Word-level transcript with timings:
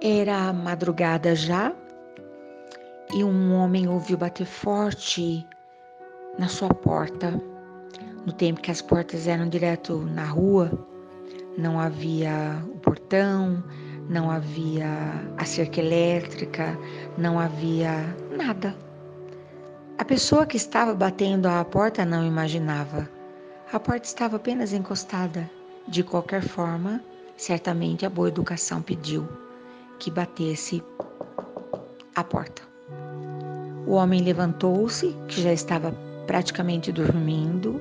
Era 0.00 0.52
madrugada 0.52 1.34
já 1.34 1.74
e 3.12 3.24
um 3.24 3.52
homem 3.52 3.88
ouviu 3.88 4.16
bater 4.16 4.46
forte 4.46 5.44
na 6.38 6.46
sua 6.46 6.72
porta. 6.72 7.32
No 8.24 8.32
tempo 8.32 8.60
que 8.60 8.70
as 8.70 8.80
portas 8.80 9.26
eram 9.26 9.48
direto 9.48 9.98
na 10.14 10.24
rua, 10.24 10.70
não 11.56 11.80
havia 11.80 12.62
o 12.72 12.78
portão, 12.78 13.60
não 14.08 14.30
havia 14.30 14.86
a 15.36 15.44
cerca 15.44 15.80
elétrica, 15.80 16.78
não 17.16 17.36
havia 17.36 17.90
nada. 18.30 18.76
A 19.98 20.04
pessoa 20.04 20.46
que 20.46 20.56
estava 20.56 20.94
batendo 20.94 21.46
à 21.46 21.64
porta 21.64 22.04
não 22.04 22.24
imaginava. 22.24 23.10
A 23.72 23.80
porta 23.80 24.06
estava 24.06 24.36
apenas 24.36 24.72
encostada. 24.72 25.50
De 25.88 26.04
qualquer 26.04 26.42
forma, 26.42 27.02
certamente 27.36 28.06
a 28.06 28.10
boa 28.10 28.28
educação 28.28 28.80
pediu 28.80 29.26
que 29.98 30.10
batesse 30.10 30.82
a 32.14 32.24
porta. 32.24 32.62
O 33.86 33.92
homem 33.92 34.22
levantou-se, 34.22 35.16
que 35.28 35.40
já 35.40 35.52
estava 35.52 35.92
praticamente 36.26 36.92
dormindo, 36.92 37.80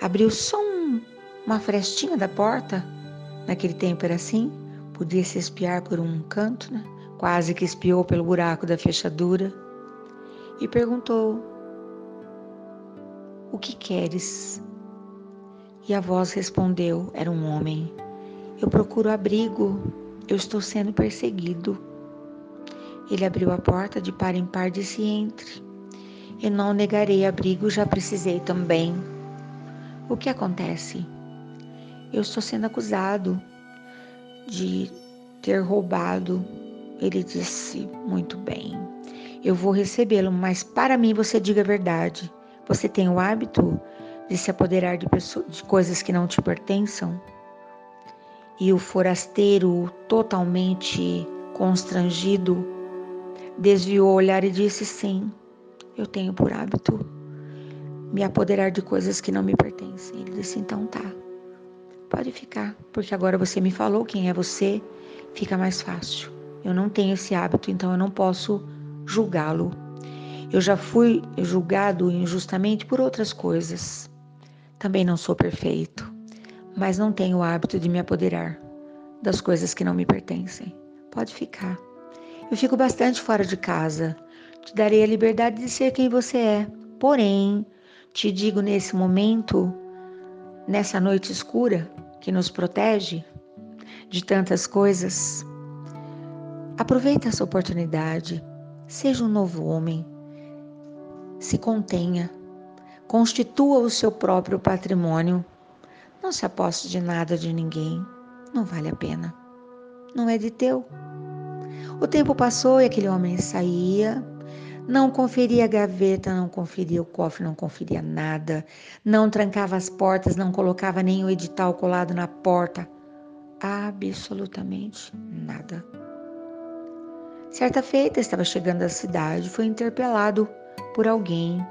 abriu 0.00 0.30
só 0.30 0.58
um, 0.60 1.00
uma 1.46 1.60
frestinha 1.60 2.16
da 2.16 2.28
porta, 2.28 2.84
naquele 3.46 3.74
tempo 3.74 4.04
era 4.04 4.14
assim, 4.14 4.50
podia 4.92 5.24
se 5.24 5.38
espiar 5.38 5.82
por 5.82 6.00
um 6.00 6.20
canto, 6.22 6.72
né? 6.72 6.84
quase 7.18 7.54
que 7.54 7.64
espiou 7.64 8.04
pelo 8.04 8.24
buraco 8.24 8.66
da 8.66 8.76
fechadura, 8.76 9.52
e 10.60 10.66
perguntou: 10.66 11.42
O 13.52 13.58
que 13.58 13.74
queres? 13.76 14.62
E 15.88 15.94
a 15.94 16.00
voz 16.00 16.32
respondeu: 16.32 17.10
Era 17.14 17.30
um 17.30 17.46
homem. 17.46 17.92
Eu 18.60 18.68
procuro 18.68 19.10
abrigo 19.10 19.78
eu 20.28 20.36
estou 20.36 20.60
sendo 20.60 20.92
perseguido. 20.92 21.78
Ele 23.10 23.24
abriu 23.24 23.52
a 23.52 23.58
porta 23.58 24.00
de 24.00 24.12
par 24.12 24.34
em 24.34 24.44
par 24.44 24.70
disse 24.70 25.02
entre. 25.02 25.64
Eu 26.42 26.50
não 26.50 26.74
negarei 26.74 27.24
abrigo, 27.24 27.70
já 27.70 27.86
precisei 27.86 28.40
também. 28.40 28.94
O 30.08 30.16
que 30.16 30.28
acontece? 30.28 31.06
Eu 32.12 32.22
estou 32.22 32.42
sendo 32.42 32.66
acusado 32.66 33.40
de 34.46 34.90
ter 35.42 35.60
roubado. 35.60 36.44
Ele 37.00 37.22
disse: 37.22 37.88
Muito 38.06 38.36
bem, 38.36 38.76
eu 39.44 39.54
vou 39.54 39.70
recebê-lo, 39.70 40.32
mas 40.32 40.62
para 40.62 40.98
mim 40.98 41.14
você 41.14 41.38
diga 41.38 41.60
a 41.60 41.64
verdade. 41.64 42.32
Você 42.68 42.88
tem 42.88 43.08
o 43.08 43.20
hábito 43.20 43.80
de 44.28 44.36
se 44.36 44.50
apoderar 44.50 44.98
de, 44.98 45.08
pessoas, 45.08 45.46
de 45.48 45.62
coisas 45.62 46.02
que 46.02 46.12
não 46.12 46.26
te 46.26 46.42
pertençam? 46.42 47.20
E 48.58 48.72
o 48.72 48.78
forasteiro, 48.78 49.92
totalmente 50.08 51.26
constrangido, 51.52 52.66
desviou 53.58 54.08
o 54.08 54.14
olhar 54.14 54.44
e 54.44 54.50
disse: 54.50 54.86
Sim, 54.86 55.30
eu 55.96 56.06
tenho 56.06 56.32
por 56.32 56.50
hábito 56.50 57.04
me 58.14 58.24
apoderar 58.24 58.70
de 58.70 58.80
coisas 58.80 59.20
que 59.20 59.30
não 59.30 59.42
me 59.42 59.54
pertencem. 59.54 60.22
Ele 60.22 60.30
disse: 60.36 60.58
Então 60.58 60.86
tá, 60.86 61.04
pode 62.08 62.32
ficar, 62.32 62.74
porque 62.94 63.14
agora 63.14 63.36
você 63.36 63.60
me 63.60 63.70
falou 63.70 64.06
quem 64.06 64.30
é 64.30 64.32
você, 64.32 64.80
fica 65.34 65.58
mais 65.58 65.82
fácil. 65.82 66.32
Eu 66.64 66.72
não 66.72 66.88
tenho 66.88 67.12
esse 67.12 67.34
hábito, 67.34 67.70
então 67.70 67.92
eu 67.92 67.98
não 67.98 68.10
posso 68.10 68.66
julgá-lo. 69.04 69.70
Eu 70.50 70.62
já 70.62 70.78
fui 70.78 71.20
julgado 71.36 72.10
injustamente 72.10 72.86
por 72.86 73.02
outras 73.02 73.34
coisas. 73.34 74.08
Também 74.78 75.04
não 75.04 75.16
sou 75.16 75.34
perfeito 75.34 76.15
mas 76.76 76.98
não 76.98 77.10
tenho 77.10 77.38
o 77.38 77.42
hábito 77.42 77.80
de 77.80 77.88
me 77.88 77.98
apoderar 77.98 78.60
das 79.22 79.40
coisas 79.40 79.72
que 79.72 79.82
não 79.82 79.94
me 79.94 80.04
pertencem. 80.04 80.74
Pode 81.10 81.34
ficar. 81.34 81.78
Eu 82.50 82.56
fico 82.56 82.76
bastante 82.76 83.20
fora 83.20 83.44
de 83.44 83.56
casa. 83.56 84.14
Te 84.64 84.74
darei 84.74 85.02
a 85.02 85.06
liberdade 85.06 85.60
de 85.60 85.70
ser 85.70 85.92
quem 85.92 86.08
você 86.08 86.36
é. 86.36 86.66
Porém, 87.00 87.64
te 88.12 88.30
digo 88.30 88.60
nesse 88.60 88.94
momento, 88.94 89.72
nessa 90.68 91.00
noite 91.00 91.32
escura 91.32 91.90
que 92.20 92.30
nos 92.30 92.50
protege 92.50 93.24
de 94.10 94.24
tantas 94.24 94.66
coisas, 94.66 95.44
aproveita 96.78 97.28
essa 97.28 97.42
oportunidade. 97.42 98.44
Seja 98.86 99.24
um 99.24 99.28
novo 99.28 99.64
homem. 99.64 100.04
Se 101.40 101.58
contenha. 101.58 102.30
Constitua 103.08 103.78
o 103.78 103.90
seu 103.90 104.10
próprio 104.10 104.58
patrimônio 104.58 105.44
não 106.22 106.32
se 106.32 106.44
aposte 106.44 106.88
de 106.88 107.00
nada 107.00 107.36
de 107.36 107.52
ninguém. 107.52 108.04
Não 108.54 108.64
vale 108.64 108.88
a 108.88 108.96
pena. 108.96 109.34
Não 110.14 110.28
é 110.28 110.38
de 110.38 110.50
teu. 110.50 110.86
O 112.00 112.06
tempo 112.06 112.34
passou 112.34 112.80
e 112.80 112.86
aquele 112.86 113.08
homem 113.08 113.38
saía, 113.38 114.24
não 114.88 115.10
conferia 115.10 115.64
a 115.64 115.68
gaveta, 115.68 116.34
não 116.34 116.48
conferia 116.48 117.02
o 117.02 117.04
cofre, 117.04 117.42
não 117.42 117.54
conferia 117.54 118.00
nada, 118.00 118.64
não 119.04 119.28
trancava 119.28 119.76
as 119.76 119.90
portas, 119.90 120.36
não 120.36 120.52
colocava 120.52 121.02
nem 121.02 121.24
o 121.24 121.30
edital 121.30 121.74
colado 121.74 122.14
na 122.14 122.28
porta. 122.28 122.88
Absolutamente 123.60 125.12
nada. 125.16 125.84
Certa 127.50 127.82
feita, 127.82 128.20
estava 128.20 128.44
chegando 128.44 128.82
à 128.82 128.88
cidade, 128.88 129.48
foi 129.48 129.64
interpelado 129.64 130.48
por 130.94 131.08
alguém. 131.08 131.66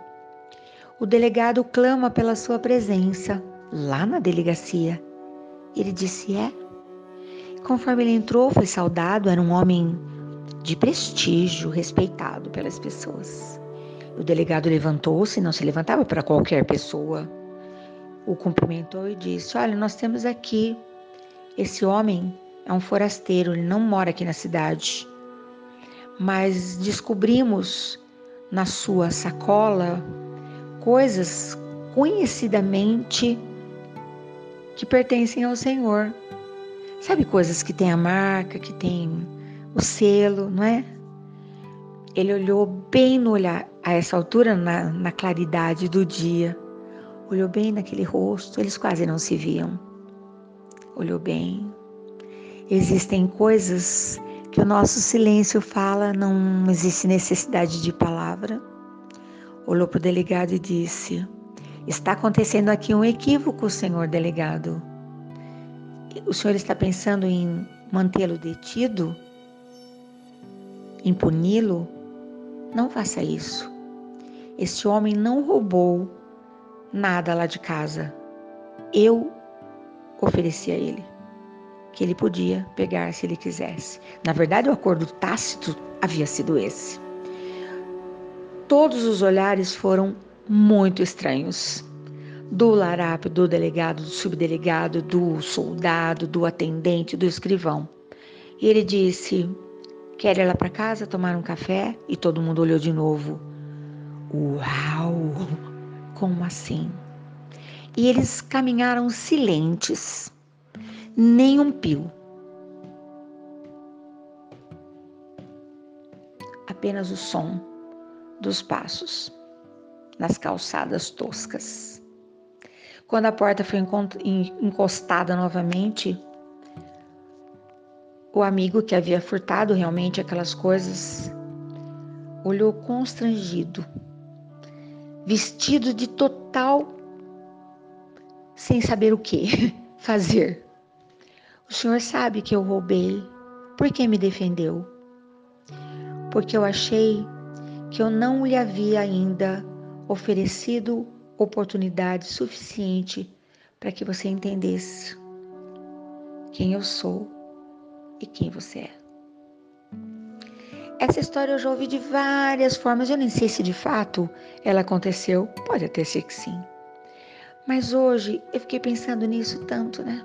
O 0.99 1.05
delegado 1.05 1.63
clama 1.63 2.09
pela 2.09 2.35
sua 2.35 2.57
presença 2.57 3.41
lá 3.71 4.05
na 4.05 4.19
delegacia. 4.19 5.01
Ele 5.75 5.91
disse: 5.91 6.35
É. 6.35 6.51
Conforme 7.63 8.03
ele 8.03 8.11
entrou, 8.11 8.51
foi 8.51 8.65
saudado, 8.65 9.29
era 9.29 9.41
um 9.41 9.51
homem 9.51 9.97
de 10.61 10.75
prestígio, 10.75 11.69
respeitado 11.69 12.49
pelas 12.49 12.77
pessoas. 12.79 13.59
O 14.17 14.23
delegado 14.23 14.69
levantou-se, 14.69 15.41
não 15.41 15.51
se 15.51 15.65
levantava 15.65 16.05
para 16.05 16.23
qualquer 16.23 16.63
pessoa. 16.65 17.29
O 18.25 18.35
cumprimentou 18.35 19.09
e 19.09 19.15
disse: 19.15 19.57
Olha, 19.57 19.75
nós 19.75 19.95
temos 19.95 20.25
aqui 20.25 20.77
esse 21.57 21.85
homem 21.85 22.37
é 22.65 22.73
um 22.73 22.81
forasteiro, 22.81 23.53
ele 23.53 23.61
não 23.61 23.79
mora 23.79 24.09
aqui 24.09 24.25
na 24.25 24.33
cidade. 24.33 25.07
Mas 26.19 26.77
descobrimos 26.77 27.99
na 28.51 28.65
sua 28.65 29.11
sacola 29.11 30.03
coisas 30.81 31.57
conhecidamente 31.93 33.39
que 34.75 34.85
pertencem 34.85 35.43
ao 35.43 35.55
Senhor. 35.55 36.13
Sabe 37.01 37.25
coisas 37.25 37.63
que 37.63 37.73
tem 37.73 37.91
a 37.91 37.97
marca, 37.97 38.59
que 38.59 38.73
tem 38.73 39.27
o 39.73 39.81
selo, 39.81 40.49
não 40.49 40.63
é? 40.63 40.83
Ele 42.15 42.33
olhou 42.33 42.65
bem 42.89 43.19
no 43.19 43.31
olhar, 43.31 43.67
a 43.83 43.93
essa 43.93 44.15
altura, 44.15 44.55
na, 44.55 44.85
na 44.89 45.11
claridade 45.11 45.89
do 45.89 46.05
dia, 46.05 46.57
olhou 47.29 47.47
bem 47.47 47.71
naquele 47.71 48.03
rosto, 48.03 48.59
eles 48.59 48.77
quase 48.77 49.05
não 49.05 49.19
se 49.19 49.35
viam. 49.35 49.79
Olhou 50.95 51.19
bem. 51.19 51.71
Existem 52.69 53.27
coisas 53.27 54.19
que 54.51 54.61
o 54.61 54.65
nosso 54.65 54.99
silêncio 54.99 55.59
fala, 55.59 56.13
não 56.13 56.65
existe 56.69 57.05
necessidade 57.05 57.81
de 57.81 57.91
palavra. 57.91 58.61
Olhou 59.67 59.87
para 59.87 59.97
o 59.97 60.01
delegado 60.01 60.53
e 60.53 60.59
disse: 60.59 61.27
Está 61.87 62.13
acontecendo 62.13 62.69
aqui 62.69 62.95
um 62.95 63.05
equívoco, 63.05 63.69
senhor 63.69 64.07
delegado. 64.07 64.81
O 66.25 66.33
senhor 66.33 66.55
está 66.55 66.73
pensando 66.73 67.27
em 67.27 67.67
mantê-lo 67.91 68.39
detido? 68.39 69.15
Em 71.03 71.13
puni-lo? 71.13 71.87
Não 72.73 72.89
faça 72.89 73.21
isso. 73.21 73.71
Este 74.57 74.87
homem 74.87 75.13
não 75.13 75.45
roubou 75.45 76.09
nada 76.91 77.35
lá 77.35 77.45
de 77.45 77.59
casa. 77.59 78.11
Eu 78.91 79.31
ofereci 80.21 80.71
a 80.71 80.75
ele 80.75 81.05
que 81.93 82.03
ele 82.03 82.15
podia 82.15 82.65
pegar 82.75 83.13
se 83.13 83.27
ele 83.27 83.37
quisesse. 83.37 83.99
Na 84.25 84.33
verdade, 84.33 84.69
o 84.69 84.73
acordo 84.73 85.05
tácito 85.05 85.77
havia 86.01 86.25
sido 86.25 86.57
esse. 86.57 86.99
Todos 88.67 89.03
os 89.03 89.21
olhares 89.21 89.75
foram 89.75 90.15
muito 90.47 91.01
estranhos. 91.01 91.83
Do 92.51 92.69
larápio, 92.69 93.29
do 93.29 93.47
delegado, 93.47 94.03
do 94.03 94.09
subdelegado, 94.09 95.01
do 95.01 95.41
soldado, 95.41 96.27
do 96.27 96.45
atendente, 96.45 97.17
do 97.17 97.25
escrivão. 97.25 97.89
E 98.61 98.67
ele 98.67 98.83
disse: 98.83 99.49
Quer 100.17 100.37
ir 100.37 100.45
lá 100.45 100.53
para 100.53 100.69
casa 100.69 101.07
tomar 101.07 101.35
um 101.35 101.41
café? 101.41 101.97
E 102.07 102.15
todo 102.15 102.41
mundo 102.41 102.61
olhou 102.61 102.77
de 102.77 102.93
novo. 102.93 103.39
Uau! 104.33 105.33
Como 106.13 106.43
assim? 106.43 106.91
E 107.97 108.07
eles 108.07 108.41
caminharam 108.41 109.09
silentes, 109.09 110.31
nem 111.17 111.59
um 111.59 111.71
pio. 111.71 112.11
Apenas 116.67 117.09
o 117.09 117.17
som 117.17 117.59
dos 118.41 118.61
passos 118.61 119.33
nas 120.17 120.37
calçadas 120.37 121.09
toscas. 121.09 122.01
Quando 123.07 123.25
a 123.25 123.31
porta 123.31 123.63
foi 123.63 123.79
encostada 123.79 125.35
novamente, 125.35 126.19
o 128.33 128.41
amigo 128.41 128.81
que 128.81 128.95
havia 128.95 129.21
furtado 129.21 129.73
realmente 129.73 130.19
aquelas 130.19 130.53
coisas 130.53 131.31
olhou 132.43 132.73
constrangido, 132.73 133.85
vestido 135.25 135.93
de 135.93 136.07
total 136.07 136.93
sem 138.55 138.81
saber 138.81 139.13
o 139.13 139.17
que 139.17 139.73
fazer. 139.97 140.65
O 141.69 141.73
senhor 141.73 141.99
sabe 142.01 142.41
que 142.41 142.55
eu 142.55 142.61
roubei. 142.61 143.23
Por 143.77 143.91
que 143.91 144.07
me 144.07 144.17
defendeu? 144.17 144.85
Porque 146.31 146.55
eu 146.55 146.63
achei 146.63 147.25
que 147.91 148.01
eu 148.01 148.09
não 148.09 148.45
lhe 148.45 148.55
havia 148.55 148.99
ainda 149.01 149.65
oferecido 150.07 151.07
oportunidade 151.37 152.25
suficiente 152.25 153.29
para 153.79 153.91
que 153.91 154.05
você 154.05 154.27
entendesse 154.27 155.17
quem 156.51 156.73
eu 156.73 156.81
sou 156.81 157.29
e 158.19 158.25
quem 158.25 158.49
você 158.49 158.79
é. 158.79 158.91
Essa 160.99 161.19
história 161.19 161.51
eu 161.51 161.59
já 161.59 161.69
ouvi 161.69 161.87
de 161.87 161.99
várias 161.99 162.77
formas, 162.77 163.09
eu 163.09 163.17
nem 163.17 163.29
sei 163.29 163.49
se 163.49 163.61
de 163.61 163.73
fato 163.73 164.29
ela 164.63 164.81
aconteceu, 164.81 165.47
pode 165.67 165.83
até 165.83 166.03
ser 166.03 166.21
que 166.21 166.33
sim. 166.33 166.57
Mas 167.67 167.93
hoje 167.93 168.41
eu 168.53 168.59
fiquei 168.61 168.79
pensando 168.79 169.25
nisso 169.25 169.65
tanto, 169.65 170.03
né? 170.03 170.23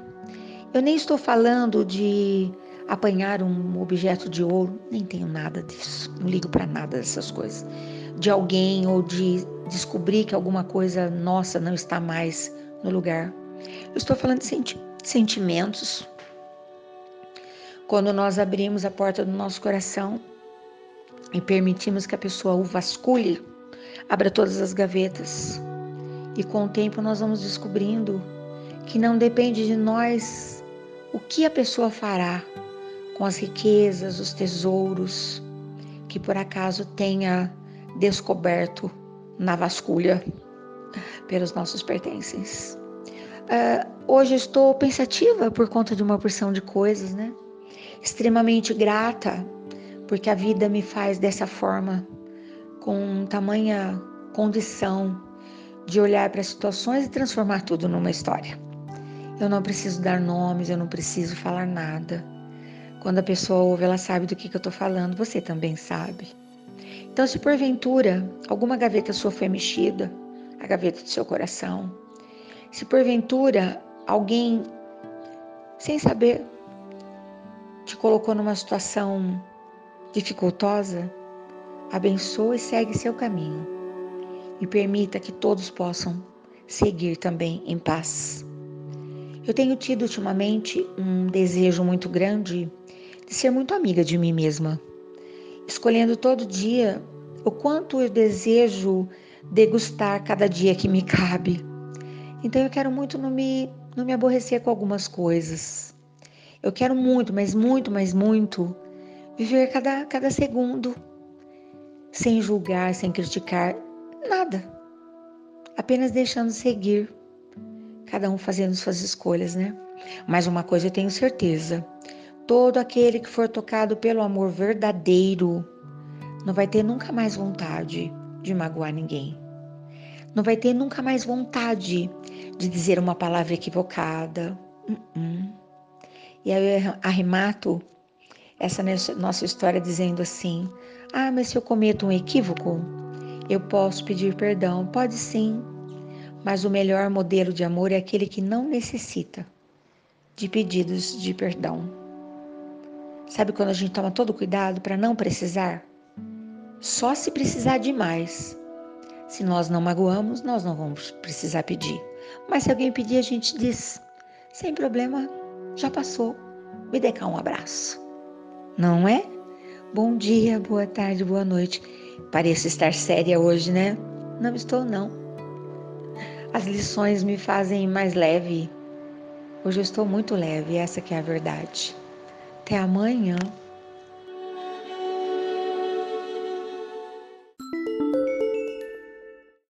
Eu 0.72 0.80
nem 0.80 0.94
estou 0.94 1.18
falando 1.18 1.84
de 1.84 2.52
apanhar 2.86 3.42
um 3.42 3.80
objeto 3.80 4.28
de 4.28 4.44
ouro, 4.44 4.80
nem 4.90 5.04
tenho 5.04 5.26
nada 5.26 5.62
disso, 5.62 6.14
não 6.20 6.28
ligo 6.28 6.48
para 6.48 6.66
nada 6.66 6.98
dessas 6.98 7.30
coisas. 7.30 7.66
De 8.18 8.30
alguém 8.30 8.86
ou 8.86 9.02
de 9.02 9.44
descobrir 9.70 10.24
que 10.24 10.34
alguma 10.34 10.64
coisa 10.64 11.08
nossa 11.08 11.58
não 11.58 11.74
está 11.74 11.98
mais 11.98 12.54
no 12.82 12.90
lugar. 12.90 13.32
Eu 13.86 13.96
estou 13.96 14.16
falando 14.16 14.40
de 14.40 14.46
senti 14.46 14.78
sentimentos. 15.02 16.06
Quando 17.86 18.12
nós 18.12 18.38
abrimos 18.38 18.84
a 18.84 18.90
porta 18.90 19.24
do 19.24 19.32
nosso 19.32 19.60
coração 19.60 20.20
e 21.32 21.40
permitimos 21.40 22.06
que 22.06 22.14
a 22.14 22.18
pessoa 22.18 22.54
o 22.54 22.62
vasculhe, 22.62 23.42
abra 24.08 24.30
todas 24.30 24.60
as 24.60 24.72
gavetas. 24.72 25.60
E 26.36 26.44
com 26.44 26.64
o 26.64 26.68
tempo 26.68 27.00
nós 27.00 27.20
vamos 27.20 27.40
descobrindo 27.40 28.22
que 28.86 28.98
não 28.98 29.16
depende 29.16 29.66
de 29.66 29.76
nós 29.76 30.62
o 31.12 31.18
que 31.18 31.44
a 31.44 31.50
pessoa 31.50 31.90
fará 31.90 32.42
com 33.16 33.24
as 33.24 33.36
riquezas, 33.36 34.20
os 34.20 34.32
tesouros 34.32 35.42
que 36.08 36.18
por 36.18 36.36
acaso 36.36 36.84
tenha 36.84 37.52
descoberto 37.98 38.90
na 39.40 39.56
vasculha 39.56 40.22
pelos 41.26 41.52
nossos 41.54 41.82
pertences. 41.82 42.78
Uh, 43.44 43.88
hoje 44.06 44.34
estou 44.34 44.74
pensativa 44.74 45.50
por 45.50 45.68
conta 45.68 45.96
de 45.96 46.02
uma 46.02 46.18
porção 46.18 46.52
de 46.52 46.60
coisas, 46.60 47.14
né? 47.14 47.32
Extremamente 48.00 48.72
grata 48.74 49.44
porque 50.06 50.28
a 50.28 50.34
vida 50.34 50.68
me 50.68 50.82
faz 50.82 51.18
dessa 51.18 51.46
forma, 51.46 52.06
com 52.80 53.24
tamanha 53.26 54.00
condição 54.34 55.20
de 55.86 56.00
olhar 56.00 56.28
para 56.30 56.42
situações 56.42 57.06
e 57.06 57.08
transformar 57.08 57.62
tudo 57.62 57.88
numa 57.88 58.10
história. 58.10 58.58
Eu 59.40 59.48
não 59.48 59.62
preciso 59.62 60.02
dar 60.02 60.20
nomes, 60.20 60.68
eu 60.68 60.76
não 60.76 60.86
preciso 60.86 61.34
falar 61.36 61.66
nada. 61.66 62.24
Quando 63.02 63.20
a 63.20 63.22
pessoa 63.22 63.62
ouve, 63.62 63.84
ela 63.84 63.96
sabe 63.96 64.26
do 64.26 64.36
que, 64.36 64.48
que 64.48 64.56
eu 64.56 64.58
estou 64.58 64.72
falando, 64.72 65.16
você 65.16 65.40
também 65.40 65.76
sabe. 65.76 66.39
Então, 67.12 67.26
se 67.26 67.38
porventura 67.38 68.28
alguma 68.48 68.76
gaveta 68.76 69.12
sua 69.12 69.30
foi 69.30 69.48
mexida, 69.48 70.12
a 70.60 70.66
gaveta 70.66 71.02
do 71.02 71.08
seu 71.08 71.24
coração, 71.24 71.90
se 72.70 72.84
porventura 72.84 73.82
alguém, 74.06 74.62
sem 75.78 75.98
saber, 75.98 76.44
te 77.84 77.96
colocou 77.96 78.34
numa 78.34 78.54
situação 78.54 79.42
dificultosa, 80.12 81.12
abençoe 81.90 82.56
e 82.56 82.60
segue 82.60 82.96
seu 82.96 83.12
caminho 83.14 83.66
e 84.60 84.66
permita 84.66 85.18
que 85.18 85.32
todos 85.32 85.70
possam 85.70 86.22
seguir 86.68 87.16
também 87.16 87.62
em 87.66 87.78
paz. 87.78 88.44
Eu 89.46 89.52
tenho 89.52 89.74
tido 89.74 90.02
ultimamente 90.02 90.86
um 90.96 91.26
desejo 91.26 91.82
muito 91.82 92.08
grande 92.08 92.70
de 93.26 93.34
ser 93.34 93.50
muito 93.50 93.74
amiga 93.74 94.04
de 94.04 94.16
mim 94.16 94.32
mesma, 94.32 94.80
escolhendo 95.72 96.16
todo 96.16 96.44
dia 96.44 97.02
o 97.44 97.50
quanto 97.50 98.00
eu 98.00 98.10
desejo 98.10 99.08
degustar 99.52 100.22
cada 100.24 100.48
dia 100.48 100.74
que 100.74 100.88
me 100.88 101.02
cabe. 101.02 101.64
Então 102.44 102.62
eu 102.62 102.70
quero 102.70 102.90
muito 102.90 103.16
não 103.16 103.30
me, 103.30 103.70
não 103.96 104.04
me 104.04 104.12
aborrecer 104.12 104.60
com 104.60 104.70
algumas 104.70 105.08
coisas. 105.08 105.94
Eu 106.62 106.70
quero 106.70 106.94
muito, 106.94 107.32
mas 107.32 107.54
muito, 107.54 107.90
mas 107.90 108.12
muito 108.12 108.76
Viver 109.40 109.68
cada, 109.68 110.04
cada 110.04 110.30
segundo, 110.30 110.94
sem 112.12 112.42
julgar, 112.42 112.94
sem 112.94 113.10
criticar, 113.10 113.74
nada. 114.28 114.62
Apenas 115.78 116.10
deixando 116.10 116.50
seguir, 116.50 117.10
cada 118.04 118.30
um 118.30 118.36
fazendo 118.36 118.74
suas 118.74 119.00
escolhas, 119.00 119.54
né? 119.54 119.74
Mas 120.28 120.46
uma 120.46 120.62
coisa 120.62 120.88
eu 120.88 120.90
tenho 120.90 121.10
certeza: 121.10 121.82
todo 122.50 122.78
aquele 122.78 123.20
que 123.20 123.28
for 123.28 123.48
tocado 123.48 123.96
pelo 123.96 124.20
amor 124.20 124.50
verdadeiro 124.50 125.64
não 126.44 126.52
vai 126.52 126.66
ter 126.66 126.82
nunca 126.82 127.12
mais 127.12 127.36
vontade 127.36 128.12
de 128.42 128.52
magoar 128.52 128.92
ninguém. 128.92 129.38
Não 130.34 130.42
vai 130.42 130.56
ter 130.56 130.74
nunca 130.74 131.00
mais 131.00 131.24
vontade 131.24 132.10
de 132.58 132.68
dizer 132.68 132.98
uma 132.98 133.14
palavra 133.14 133.54
equivocada. 133.54 134.58
Uh 134.88 134.96
-uh. 135.16 135.52
E 136.44 136.52
aí 136.52 136.84
eu 136.84 136.94
arremato 137.04 137.80
essa 138.58 138.82
nossa 139.16 139.44
história 139.44 139.80
dizendo 139.80 140.20
assim: 140.20 140.68
Ah, 141.12 141.30
mas 141.30 141.50
se 141.50 141.56
eu 141.56 141.62
cometo 141.62 142.04
um 142.04 142.10
equívoco, 142.10 142.80
eu 143.48 143.60
posso 143.60 144.04
pedir 144.04 144.34
perdão. 144.34 144.88
Pode 144.88 145.14
sim, 145.14 145.62
mas 146.44 146.64
o 146.64 146.70
melhor 146.70 147.10
modelo 147.10 147.52
de 147.52 147.62
amor 147.62 147.92
é 147.92 147.96
aquele 147.96 148.26
que 148.26 148.42
não 148.42 148.66
necessita 148.66 149.46
de 150.34 150.48
pedidos 150.48 151.16
de 151.22 151.32
perdão. 151.32 151.99
Sabe 153.30 153.52
quando 153.52 153.70
a 153.70 153.72
gente 153.72 153.92
toma 153.92 154.10
todo 154.10 154.34
cuidado 154.34 154.82
para 154.82 154.98
não 154.98 155.16
precisar? 155.16 155.82
Só 156.80 157.14
se 157.14 157.30
precisar 157.30 157.78
demais. 157.78 158.58
Se 159.26 159.42
nós 159.42 159.70
não 159.70 159.80
magoamos, 159.80 160.42
nós 160.42 160.64
não 160.64 160.76
vamos 160.76 161.10
precisar 161.22 161.62
pedir. 161.62 161.98
Mas 162.50 162.64
se 162.64 162.70
alguém 162.70 162.92
pedir, 162.92 163.16
a 163.16 163.22
gente 163.22 163.56
diz: 163.56 164.02
sem 164.52 164.74
problema, 164.74 165.26
já 165.76 165.90
passou, 165.90 166.36
me 166.92 167.00
dê 167.00 167.12
cá 167.12 167.26
um 167.26 167.38
abraço 167.38 168.10
não 168.80 169.06
é? 169.06 169.22
Bom 169.92 170.16
dia, 170.16 170.58
boa 170.58 170.86
tarde, 170.86 171.22
boa 171.22 171.44
noite. 171.44 171.82
Pareço 172.32 172.66
estar 172.66 172.94
séria 172.94 173.38
hoje, 173.38 173.70
né? 173.70 173.96
Não 174.40 174.54
estou, 174.54 174.86
não. 174.86 175.10
As 176.54 176.64
lições 176.64 177.22
me 177.22 177.36
fazem 177.36 177.86
mais 177.86 178.14
leve. 178.14 178.70
Hoje 179.62 179.80
eu 179.80 179.82
estou 179.82 180.06
muito 180.06 180.34
leve, 180.34 180.76
essa 180.76 181.00
que 181.00 181.12
é 181.12 181.18
a 181.18 181.22
verdade. 181.22 181.94
Até 182.70 182.78
amanhã. 182.78 183.36